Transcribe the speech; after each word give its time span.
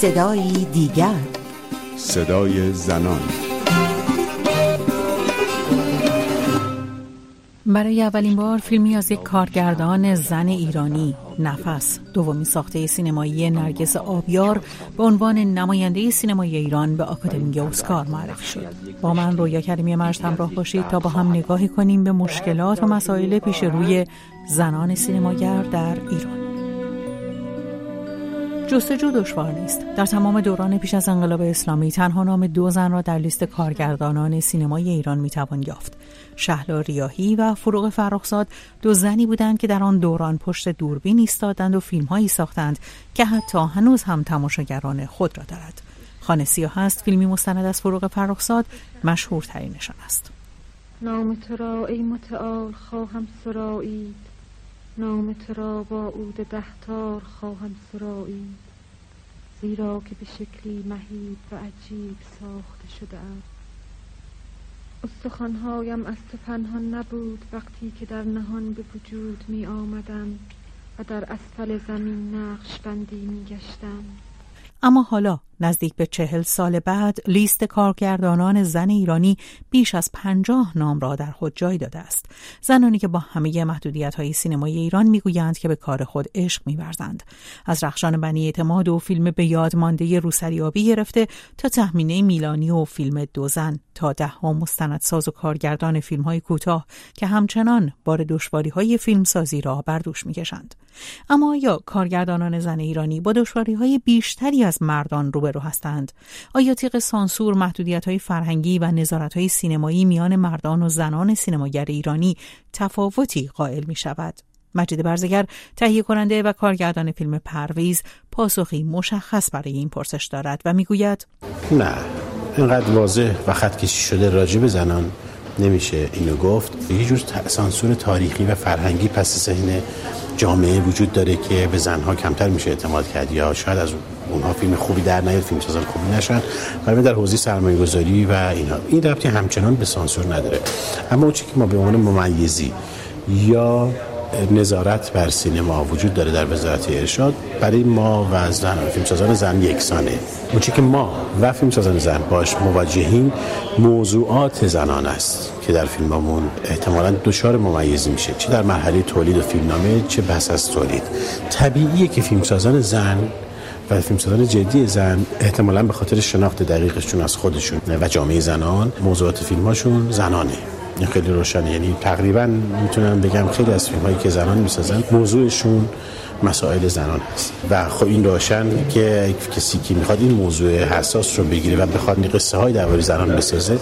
صدایی 0.00 0.64
دیگر. 0.64 1.14
صدای 1.96 2.72
زنان. 2.72 3.20
برای 7.66 8.02
اولین 8.02 8.36
بار 8.36 8.58
فیلمی 8.58 8.96
از 8.96 9.10
یک 9.10 9.22
کارگردان 9.22 10.14
زن 10.14 10.48
ایرانی 10.48 11.14
نفس 11.38 11.98
دومی 12.14 12.44
ساخته 12.44 12.86
سینمایی 12.86 13.50
نرگس 13.50 13.96
آبیار 13.96 14.60
به 14.96 15.02
عنوان 15.02 15.38
نماینده 15.38 16.10
سینمای 16.10 16.56
ایران 16.56 16.96
به 16.96 17.04
آکادمی 17.04 17.60
اسکار 17.60 18.06
معرفی 18.06 18.46
شد. 18.46 18.74
با 19.00 19.14
من 19.14 19.36
رویا 19.36 19.60
کریمی 19.60 19.96
مرشد 19.96 20.24
همراه 20.24 20.54
باشید 20.54 20.88
تا 20.88 20.98
با 20.98 21.10
هم 21.10 21.30
نگاهی 21.30 21.68
کنیم 21.68 22.04
به 22.04 22.12
مشکلات 22.12 22.82
و 22.82 22.86
مسائل 22.86 23.38
پیش 23.38 23.62
روی 23.62 24.06
زنان 24.48 24.94
سینماگر 24.94 25.62
در 25.62 26.00
ایران. 26.10 26.49
جستجو 28.70 29.10
دشوار 29.10 29.52
نیست. 29.52 29.80
در 29.96 30.06
تمام 30.06 30.40
دوران 30.40 30.78
پیش 30.78 30.94
از 30.94 31.08
انقلاب 31.08 31.40
اسلامی 31.40 31.92
تنها 31.92 32.24
نام 32.24 32.46
دو 32.46 32.70
زن 32.70 32.92
را 32.92 33.02
در 33.02 33.18
لیست 33.18 33.44
کارگردانان 33.44 34.40
سینمای 34.40 34.88
ایران 34.88 35.18
می‌توان 35.18 35.62
یافت. 35.66 35.96
شهلا 36.36 36.80
ریاهی 36.80 37.36
و 37.36 37.54
فروغ 37.54 37.88
فرخزاد 37.88 38.46
دو 38.82 38.94
زنی 38.94 39.26
بودند 39.26 39.58
که 39.58 39.66
در 39.66 39.82
آن 39.82 39.98
دوران 39.98 40.38
پشت 40.38 40.68
دوربین 40.68 41.18
ایستادند 41.18 41.74
و 41.74 41.80
فیلمهایی 41.80 42.28
ساختند 42.28 42.78
که 43.14 43.24
حتی 43.24 43.58
هنوز 43.58 44.02
هم 44.02 44.22
تماشاگران 44.22 45.06
خود 45.06 45.38
را 45.38 45.44
دارد. 45.48 45.82
خانه 46.20 46.44
سیاه 46.44 46.78
است 46.78 47.02
فیلمی 47.02 47.26
مستند 47.26 47.64
از 47.64 47.80
فروغ 47.80 48.06
فرخزاد 48.06 48.66
مشهورترینشان 49.04 49.96
است. 50.04 50.30
نام 51.02 51.34
تو 51.34 51.56
را 51.56 51.86
ای 51.86 52.02
متعال 52.02 52.72
خواهم 52.72 53.26
سرایید 53.44 54.14
نام 54.98 55.32
تو 55.32 55.54
را 55.54 55.82
با 55.82 56.06
عود 56.08 56.34
دهتار 56.34 57.20
خواهم 57.20 57.76
سرایید 57.92 58.58
زیرا 59.60 60.02
که 60.04 60.14
به 60.14 60.26
شکلی 60.26 60.84
مهیب 60.88 61.38
و 61.52 61.56
عجیب 61.56 62.16
ساخته 62.40 62.88
شده 63.00 63.18
ام. 63.18 63.42
استخوانهایم 65.04 66.06
از 66.06 66.16
تو 66.32 66.38
پنهان 66.46 66.94
نبود 66.94 67.44
وقتی 67.52 67.92
که 68.00 68.06
در 68.06 68.22
نهان 68.22 68.72
به 68.72 68.84
وجود 68.94 69.44
می 69.48 69.66
آمدم 69.66 70.38
و 70.98 71.04
در 71.04 71.32
اسفل 71.32 71.78
زمین 71.78 72.34
نقش 72.34 72.78
بندی 72.78 73.26
می 73.26 73.44
گشتم. 73.44 74.04
اما 74.82 75.02
حالا 75.02 75.38
نزدیک 75.60 75.94
به 75.94 76.06
چهل 76.06 76.42
سال 76.42 76.78
بعد 76.80 77.18
لیست 77.26 77.64
کارگردانان 77.64 78.62
زن 78.62 78.90
ایرانی 78.90 79.36
بیش 79.70 79.94
از 79.94 80.10
پنجاه 80.12 80.72
نام 80.78 81.00
را 81.00 81.16
در 81.16 81.30
خود 81.30 81.52
جای 81.56 81.78
داده 81.78 81.98
است. 81.98 82.26
زنانی 82.60 82.98
که 82.98 83.08
با 83.08 83.18
همه 83.18 83.64
محدودیت 83.64 84.14
های 84.14 84.32
سینمای 84.32 84.76
ایران 84.76 85.06
می‌گویند 85.06 85.58
که 85.58 85.68
به 85.68 85.76
کار 85.76 86.04
خود 86.04 86.26
عشق 86.34 86.62
میورزند. 86.66 87.22
از 87.66 87.84
رخشان 87.84 88.20
بنی 88.20 88.44
اعتماد 88.44 88.88
و 88.88 88.98
فیلم 88.98 89.30
به 89.30 89.44
یاد 89.44 89.76
مانده 89.76 90.18
روسریابی 90.20 90.84
گرفته 90.84 91.26
تا 91.58 91.68
تخمینه 91.68 92.22
میلانی 92.22 92.70
و 92.70 92.84
فیلم 92.84 93.24
دو 93.34 93.48
زن 93.48 93.78
تا 93.94 94.12
ده 94.12 94.26
ها 94.26 94.52
مستندساز 94.52 95.28
و 95.28 95.30
کارگردان 95.30 96.00
فیلم 96.00 96.22
های 96.22 96.40
کوتاه 96.40 96.86
که 97.14 97.26
همچنان 97.26 97.92
بار 98.04 98.24
دشواری 98.24 98.70
های 98.70 98.98
فیلمسازی 98.98 99.60
را 99.60 99.82
بر 99.86 99.98
دوش 99.98 100.26
می‌کشند. 100.26 100.74
اما 101.28 101.56
یا 101.56 101.80
کارگردانان 101.86 102.60
زن 102.60 102.78
ایرانی 102.78 103.20
با 103.20 103.32
دشواری 103.32 103.74
های 103.74 103.98
بیشتری 104.04 104.64
از 104.64 104.82
مردان 104.82 105.30
روبرو 105.50 105.68
هستند. 105.68 106.12
آیا 106.54 106.74
تیغ 106.74 106.98
سانسور 106.98 107.54
محدودیت 107.54 108.08
های 108.08 108.18
فرهنگی 108.18 108.78
و 108.78 108.90
نظارت 108.90 109.36
های 109.36 109.48
سینمایی 109.48 110.04
میان 110.04 110.36
مردان 110.36 110.82
و 110.82 110.88
زنان 110.88 111.34
سینماگر 111.34 111.84
ایرانی 111.88 112.36
تفاوتی 112.72 113.50
قائل 113.54 113.84
می 113.84 113.94
شود 113.94 114.34
مجید 114.74 115.02
برزگر 115.02 115.46
تهیه 115.76 116.02
کننده 116.02 116.42
و 116.42 116.52
کارگردان 116.52 117.12
فیلم 117.12 117.38
پرویز 117.38 118.02
پاسخی 118.32 118.82
مشخص 118.82 119.48
برای 119.52 119.72
این 119.72 119.88
پرسش 119.88 120.26
دارد 120.26 120.62
و 120.64 120.72
می‌گوید 120.72 121.26
نه 121.70 121.94
اینقدر 122.56 122.90
واضح 122.90 123.34
و 123.46 123.52
خط 123.52 123.76
کشی 123.76 124.02
شده 124.02 124.30
راجع 124.30 124.60
به 124.60 124.68
زنان 124.68 125.12
نمیشه 125.58 126.08
اینو 126.12 126.36
گفت. 126.36 126.90
یه 126.90 127.04
جور 127.04 127.18
سانسور 127.46 127.94
تاریخی 127.94 128.44
و 128.44 128.54
فرهنگی 128.54 129.08
پس 129.08 129.44
ذهن 129.44 129.82
جامعه 130.40 130.80
وجود 130.80 131.12
داره 131.12 131.36
که 131.36 131.68
به 131.72 131.78
زنها 131.78 132.14
کمتر 132.14 132.48
میشه 132.48 132.70
اعتماد 132.70 133.12
کرد 133.12 133.32
یا 133.32 133.54
شاید 133.54 133.78
از 133.78 133.90
اونها 134.30 134.52
فیلم 134.52 134.74
خوبی 134.74 135.00
در 135.00 135.20
نیاد 135.20 135.42
فیلم 135.42 135.60
سازان 135.60 135.84
خوبی 135.84 136.16
نشن 136.16 136.42
برای 136.86 137.02
در 137.02 137.12
حوزه 137.12 137.36
سرمایه 137.36 137.76
گذاری 137.76 138.24
و 138.24 138.32
اینا. 138.32 138.76
این 138.88 139.02
ربطی 139.02 139.28
همچنان 139.28 139.74
به 139.74 139.84
سانسور 139.84 140.34
نداره. 140.34 140.60
اما 141.10 141.22
اون 141.22 141.32
که 141.32 141.44
ما 141.56 141.66
به 141.66 141.76
عنوان 141.76 141.96
ممیزی 141.96 142.72
یا 143.28 143.88
نظارت 144.50 145.12
بر 145.12 145.30
سینما 145.30 145.84
وجود 145.84 146.14
داره 146.14 146.30
در 146.30 146.52
وزارت 146.52 146.90
ارشاد. 146.90 147.34
برای 147.60 147.82
ما 147.82 148.28
و 148.32 148.52
زن 148.52 148.76
فیلمسازان 148.92 149.34
زن 149.34 149.62
یکسانه. 149.62 150.18
اون 150.52 150.60
که 150.60 150.82
ما 150.82 151.12
و 151.40 151.52
فیلمسازان 151.52 151.98
زن 151.98 152.20
باش 152.30 152.56
مواجهیم 152.56 153.32
موضوعات 153.78 154.66
زنان 154.66 155.06
است 155.06 155.52
که 155.66 155.72
در 155.72 155.84
فیلممون 155.84 156.42
احتمالا 156.64 157.14
دچار 157.24 157.56
ممیزی 157.56 158.10
میشه. 158.10 158.34
چه 158.38 158.48
در 158.50 158.62
مرحله 158.62 159.02
تولید 159.02 159.36
و 159.36 159.42
فیلمنامه 159.42 160.04
چه 160.08 160.22
بس 160.22 160.50
از 160.50 160.70
تولید. 160.70 161.02
طبیعیه 161.50 162.08
که 162.08 162.22
فیلمسازان 162.22 162.80
زن 162.80 163.18
و 163.90 164.00
فیلمسازان 164.00 164.48
جدی 164.48 164.86
زن 164.86 165.26
احتمالا 165.40 165.82
به 165.82 165.92
خاطر 165.92 166.20
شناخت 166.20 166.62
دقیقشون 166.62 167.20
از 167.20 167.36
خودشون 167.36 167.80
و 168.00 168.08
جامعه 168.08 168.40
زنان 168.40 168.92
موضوعات 169.02 169.38
فیلمهاشون 169.44 170.10
زنانه. 170.10 170.79
خیلی 171.06 171.32
روشنه 171.32 171.72
یعنی 171.72 171.96
تقریبا 172.00 172.46
می‌تونم 172.82 173.20
بگم 173.20 173.48
خیلی 173.48 173.72
از 173.72 173.88
فیلم 173.88 174.02
هایی 174.02 174.16
که 174.16 174.28
زنان 174.30 174.58
می‌سازن 174.58 175.02
موضوعشون 175.10 175.88
مسائل 176.42 176.88
زنان 176.88 177.20
هست. 177.34 177.52
و 177.70 177.88
خب 177.88 178.06
این 178.06 178.24
روشن 178.24 178.88
که 178.88 179.34
کسی 179.56 179.78
که 179.78 179.94
می‌خواد 179.94 180.18
این 180.20 180.30
موضوع 180.30 180.84
حساس 180.84 181.38
رو 181.38 181.44
بگیره 181.44 181.76
و 181.76 181.86
بخواد 181.86 182.34
قصه 182.34 182.56
های 182.58 182.72
درباره 182.72 183.00
زنان 183.00 183.36
بسازه 183.36 183.78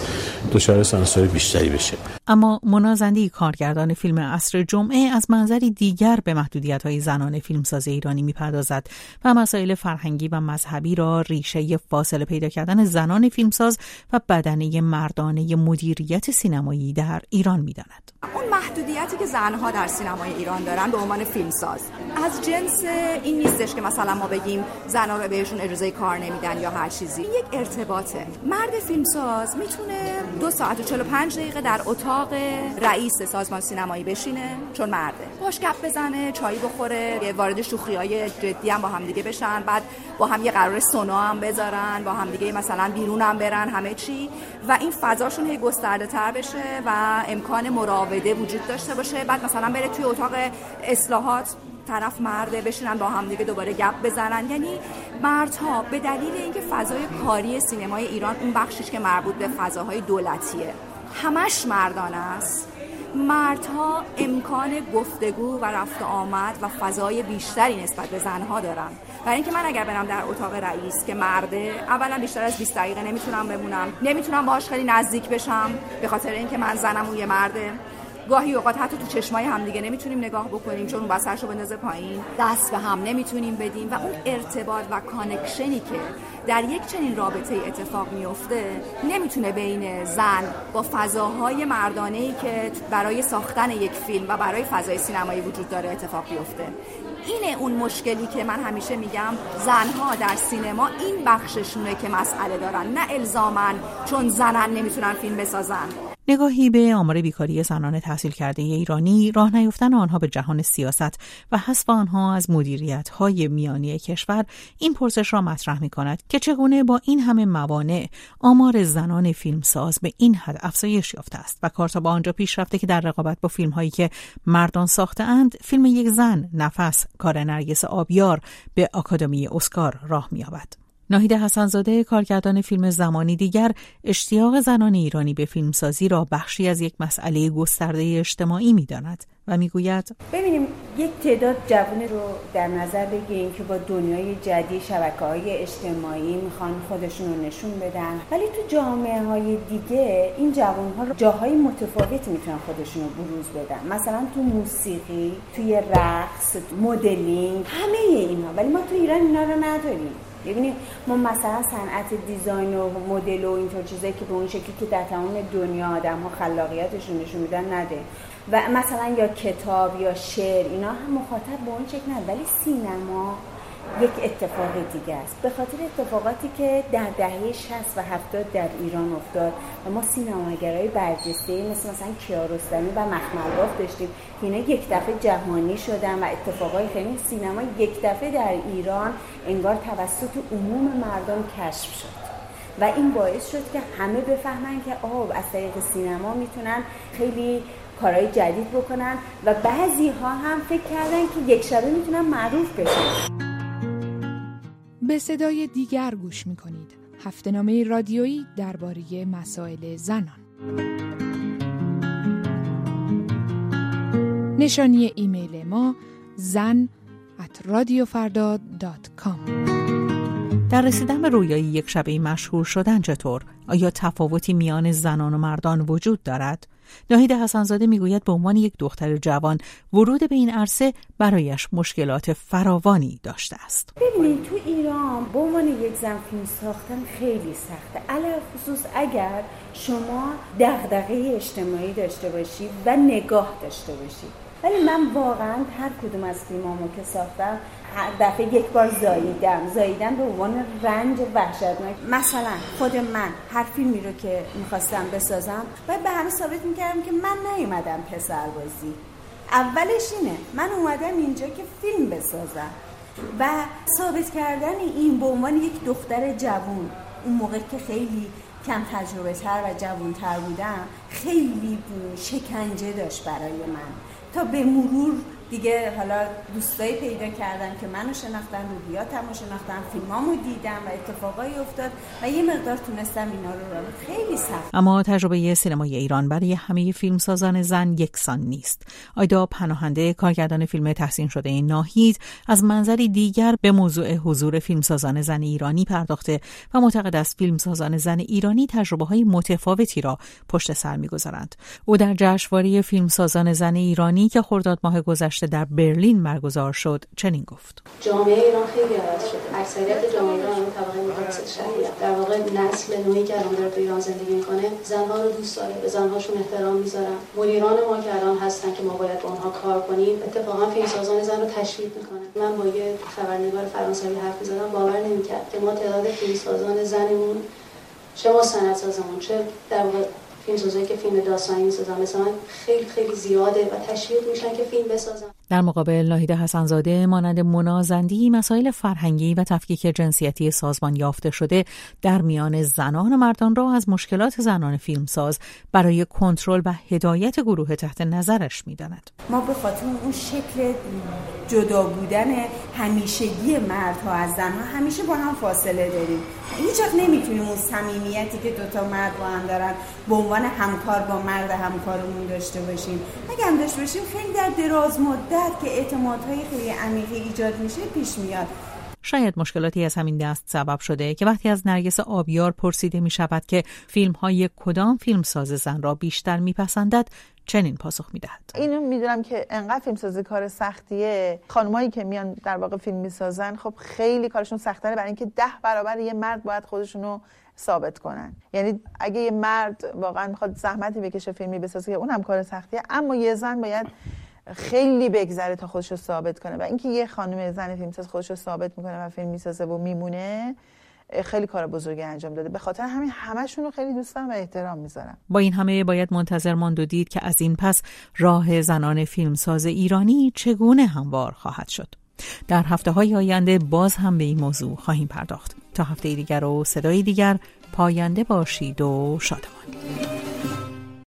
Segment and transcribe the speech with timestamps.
[0.53, 1.93] دچار سانسور بیشتری بشه.
[2.29, 8.21] اما منازندی کارگردان فیلم اصر جمعه از منظری دیگر به محدودیت های زنان فیلمساز ایرانی
[8.21, 8.87] می‌پردازد
[9.25, 13.77] و مسائل فرهنگی و مذهبی را ریشه فاصله پیدا کردن زنان فیلمساز
[14.13, 18.11] و بدنه مردانه مدیریت سینمایی در ایران می‌داند.
[18.35, 21.81] اون محدودیتی که زنها در سینمای ایران دارن به عنوان فیلمساز
[22.25, 22.83] از جنس
[23.23, 27.21] این نیستش که مثلا ما بگیم زنها رو بهشون اجازه کار نمیدن یا هر چیزی
[27.21, 32.33] یک ارتباطه مرد فیلمساز می‌تونه دو ساعت و 45 دقیقه در اتاق
[32.81, 35.27] رئیس سازمان سینمایی بشینه چون مرده.
[35.41, 39.63] باش بزنه چای بخوره وارد شوخی های جدی هم با هم دیگه بشن.
[39.63, 39.83] بعد
[40.17, 43.93] با هم یه قرار سونا هم بذارن با هم دیگه مثلا بیرون هم برن همه
[43.93, 44.29] چی.
[44.67, 49.23] و این فضاشون هی گسترده تر بشه و امکان مراوده وجود داشته باشه.
[49.23, 50.31] بعد مثلا بره توی اتاق
[50.83, 51.55] اصلاحات.
[51.89, 54.51] طرف مرده بشینن با هم دیگه دوباره گپ بزنن.
[54.51, 54.79] یعنی
[55.21, 60.73] مردها به دلیل اینکه فضای کاری سینمای ایران اون بخشش که مربوط به فضاهای دولتیه
[61.23, 62.67] همش مردان است.
[63.15, 68.89] مردها امکان گفتگو و رفت آمد و فضای بیشتری نسبت به زنها دارن.
[69.25, 73.03] برای اینکه من اگر برم در اتاق رئیس که مرده اولا بیشتر از 20 دقیقه
[73.03, 73.93] نمی‌تونم بمونم.
[74.01, 75.71] نمی‌تونم باهاش خیلی نزدیک بشم
[76.01, 77.71] به خاطر اینکه من زنم اون یه مرده.
[78.29, 82.21] گاهی اوقات حتی تو چشمای همدیگه نمی‌تونیم نگاه بکنیم چون اون بسرشو بندازه پایین.
[82.39, 85.99] دست به هم نمی‌تونیم بدیم و اون ارتباط و connection ی که
[86.47, 90.43] در یک چنین رابطه اتفاق میفته نمی‌تونه بین زن
[90.73, 95.89] با فضاهای مردانه ای که برای ساختن یک فیلم و برای فضای سینمایی وجود داره
[95.89, 96.67] اتفاق بیفته.
[97.25, 99.33] اینه اون مشکلی که من همیشه میگم
[99.65, 106.08] زنها در سینما این بخششونه که مسئله دارن نه الزامن چون زنن نمی‌تونن فیلم بسازن.
[106.29, 111.19] نگاهی به آمار بیکاری زنان تحصیل کرده ایرانی راه نیفتن آنها به جهان سیاست
[111.51, 114.45] و حذف آنها از مدیریت های میانی کشور.
[114.77, 118.09] این پرسش را مطرح می کند که چگونه با این همه موانع
[118.39, 122.59] آمار زنان فیلمساز به این حد افزایش یافته است و کار تا با آنجا پیش
[122.59, 124.09] رفته که در رقابت با فیلم هایی که
[124.45, 128.41] مردان ساخته اند فیلم یک زن نفس کار نرگس آبیار
[128.73, 130.78] به آکادمی اسکار راه مییابد.
[131.11, 133.71] ناهید حسنزاده کارگردان فیلم زمانی دیگر
[134.03, 140.15] اشتیاق زنان ایرانی به فیلمسازی را بخشی از یک مسئله گسترده اجتماعی می‌داند و می‌گوید
[140.33, 140.67] ببینیم
[140.97, 142.21] یک تعداد جوان رو
[142.53, 148.21] در نظر بگیریم که با دنیای جدید شبکه های اجتماعی می‌خوان خودشون رو نشون بدن.
[148.31, 153.95] ولی تو جامعه های دیگه این جوان ها جاهای متفاوتی می‌تونن خودشون رو بروز بدن.
[153.95, 160.11] مثلا تو موسیقی توی رقص مدلینگ همه اینها ولی ما تو ایران اینا رو نداریم.
[160.45, 160.73] ببینید
[161.07, 165.03] ما مثلا صنعت دیزاین و مدل و اینطور چیزایی که به اون شکلی که در
[165.03, 167.99] تمام دنیا آدم ها خلاقیتشون نشون میدن نده.
[168.51, 173.37] و مثلا یا کتاب یا شعر اینا هم مخاطب به اون شکل نه ولی سینما
[174.01, 175.35] یک اتفاق دیگه است.
[175.41, 179.53] به خاطر اتفاقاتی که در دهه 60 و 70 در ایران افتاد
[179.85, 184.07] و ما سینماگرای برجسته مثل مثلا کیارستمی و مخملباف داشتیم
[184.41, 189.13] که اینا یک دفعه جهانی شدن و اتفاقای خیلی سینما یک دفعه در ایران
[189.47, 192.29] انگار توسط عموم مردم کشف شد.
[192.81, 196.83] و این باعث شد که همه بفهمن که آه از طریق سینما می‌تونن
[197.13, 197.63] خیلی
[198.01, 203.48] کارهای جدید بکنن و بعضی ها هم فکر کردن که یک شبه می‌تونن معروف بشن.
[205.09, 206.91] به صدای دیگر گوش می‌کنید
[207.25, 210.39] هفته نامه رادیویی درباره مسائل زنان
[214.59, 215.95] نشانی ایمیل ما
[216.35, 216.89] زن
[220.69, 225.81] در رسیدن به رویایی یک شبه مشهور شدن چطور؟ آیا تفاوتی میان زنان و مردان
[225.81, 226.67] وجود دارد؟
[227.09, 229.57] ناهید حسنزاده می‌گوید به عنوان یک دختر جوان
[229.93, 233.93] ورود به این عرصه برایش مشکلات فراوانی داشته است.
[233.95, 238.13] ببینید تو ایران به عنوان یک زن فیلم ساختن خیلی سخته.
[238.13, 239.43] علل خصوص اگر
[239.73, 244.27] شما دغدغه اجتماعی داشته باشی و نگاه داشته باشی.
[244.63, 247.59] ولی من واقعا هر کدوم از فیلمامو که ساختم
[247.95, 249.61] هر دفعه یک بار زاییدم.
[249.75, 251.95] زاییدم به عنوان رنج وحشتناک.
[252.09, 257.11] مثلا خود من هر فیلمی رو که می‌خواستم بسازم باید به همه ثابت می‌کردم که
[257.11, 258.93] من نیومدم پسر بازی
[259.51, 262.69] اولش اینه من اومدم اینجا که فیلم بسازم.
[263.39, 263.45] و
[263.97, 266.89] ثابت کردن این به عنوان یک دختر جوون
[267.25, 268.27] اون موقع که خیلی
[268.67, 270.79] کم تجربه تر و جوون تر بودم
[271.09, 271.77] خیلی
[272.15, 274.18] شکنجه داشت برای من.
[274.33, 275.13] تا به مرور
[275.49, 281.91] دیگه حالا دوستایی پیدا کردم که منو شناختن روحیاتمو شناختن فیلمامو دیدم و اتفاقایی افتاد
[282.23, 284.69] و یه مقدار تونستم اینا رو رو خیلی سخت.
[284.73, 288.87] اما تجربه سینمای ایران برای همه فیلمسازان زن یکسان نیست.
[289.15, 295.41] آیدا پناهنده کارگردان فیلم تحسین شده ناهید از منظری دیگر به موضوع حضور فیلمسازان زن
[295.41, 296.41] ایرانی پرداخته
[296.73, 300.17] و معتقد است فیلمسازان زن ایرانی تجربه های متفاوتی را
[300.49, 301.55] پشت سر می‌گذارند.
[301.85, 307.43] او در جشنواره فیلمسازان زن ایرانی که خرداد ماه گذشته در برلین برگزار شد چنین
[307.43, 307.83] گفت.
[308.01, 309.57] جامعه ایران خیلی عوض شده.
[309.59, 311.41] اکثریت جامعه ایران طبقه متوسط
[312.01, 315.87] در واقع نسل نوعی که الان داره ایران زندگی می‌کنه زنها رو دوست داره به
[315.87, 317.17] زنهاشون احترام می‌ذارن.
[317.37, 321.41] مدیران ما که الان هستن که ما باید با اونها کار کنیم اتفاقا فیلمسازان زن
[321.41, 322.43] رو تشویق می‌کنن.
[322.43, 327.37] من با یه خبرنگار فرانسوی حرف می‌زدم باور نمی‌کرد که ما تعداد فیلمسازان زنمون
[328.15, 330.03] چه ما سازمون چه در واقع
[330.49, 335.31] فیلمسازایی که فیلم داستانی می‌سازن مثلا خیلی خیلی زیاده و تشویق میشن که فیلم بسازن.
[335.49, 341.65] در مقابل ناهید حسنزاده مانند منازندی مسائل فرهنگی و تفکیک جنسیتی سازمان یافته شده
[342.01, 345.39] در میان زنان و مردان را از مشکلات زنان فیلمساز
[345.71, 349.09] برای کنترل و هدایت گروه تحت نظرش می‌داند.
[349.29, 350.73] ما به خاطر اون شکل
[351.47, 352.25] جدا بودن
[352.77, 356.19] همیشگی مردها از زنها همیشه با هم فاصله داریم.
[356.57, 359.73] هیچ وقت نمی‌تونیم اون صمیمیتی که دوتا مرد با هم دارن
[360.09, 362.99] به عنوان همکار با مرد همکارمون داشته باشیم.
[363.29, 368.17] اگه هم داشته باشیم خیلی در دراز مدت که اعتمادهای خیلی عمیقی ایجاد میشه پیش
[368.17, 368.47] میاد.
[369.01, 373.45] شاید مشکلاتی از همین دست سبب شده که وقتی از نرگس آبیار پرسیده می شود
[373.45, 377.07] که فیلم های کدام فیلم ساز زن را بیشتر میپسندد
[377.45, 378.51] چنین پاسخ می‌دهد.
[378.55, 381.39] اینو می‌دونم که انقدر فیلم سازی کار سختیه.
[381.47, 385.99] خانمایی که میان در واقع فیلم می‌سازن خب خیلی کارشون سختره برای اینکه ده برابر
[385.99, 387.19] یه مرد باید خودشونو
[387.57, 388.35] ثابت کنن.
[388.53, 392.81] یعنی اگه یه مرد واقعا می‌خواد زحمتی بکشه فیلمی بسازه که اون هم کار سختیه.
[392.89, 393.87] اما یه زن باید
[394.53, 396.57] خیلی بگذره تا خودش رو ثابت کنه.
[396.57, 400.55] و اینکه یه خانم زن فیلمساز خودش رو ثابت می‌کنه و فیلم می‌سازه و میمونه
[401.23, 402.49] خیلی کار بزرگی انجام داده.
[402.49, 405.17] به خاطر همین همشون رو خیلی دوست دارم و احترام می‌ذارم.
[405.29, 407.81] با این همه باید منتظر ماند و دید که از این پس
[408.17, 411.87] راه زنان فیلمساز ایرانی چگونه هموار خواهد شد.
[412.47, 415.55] در هفته های آینده باز هم به این موضوع خواهیم پرداخت.
[415.73, 417.37] تا هفته دیگر و صدای دیگر
[417.73, 420.28] پاینده باشید و شادمان.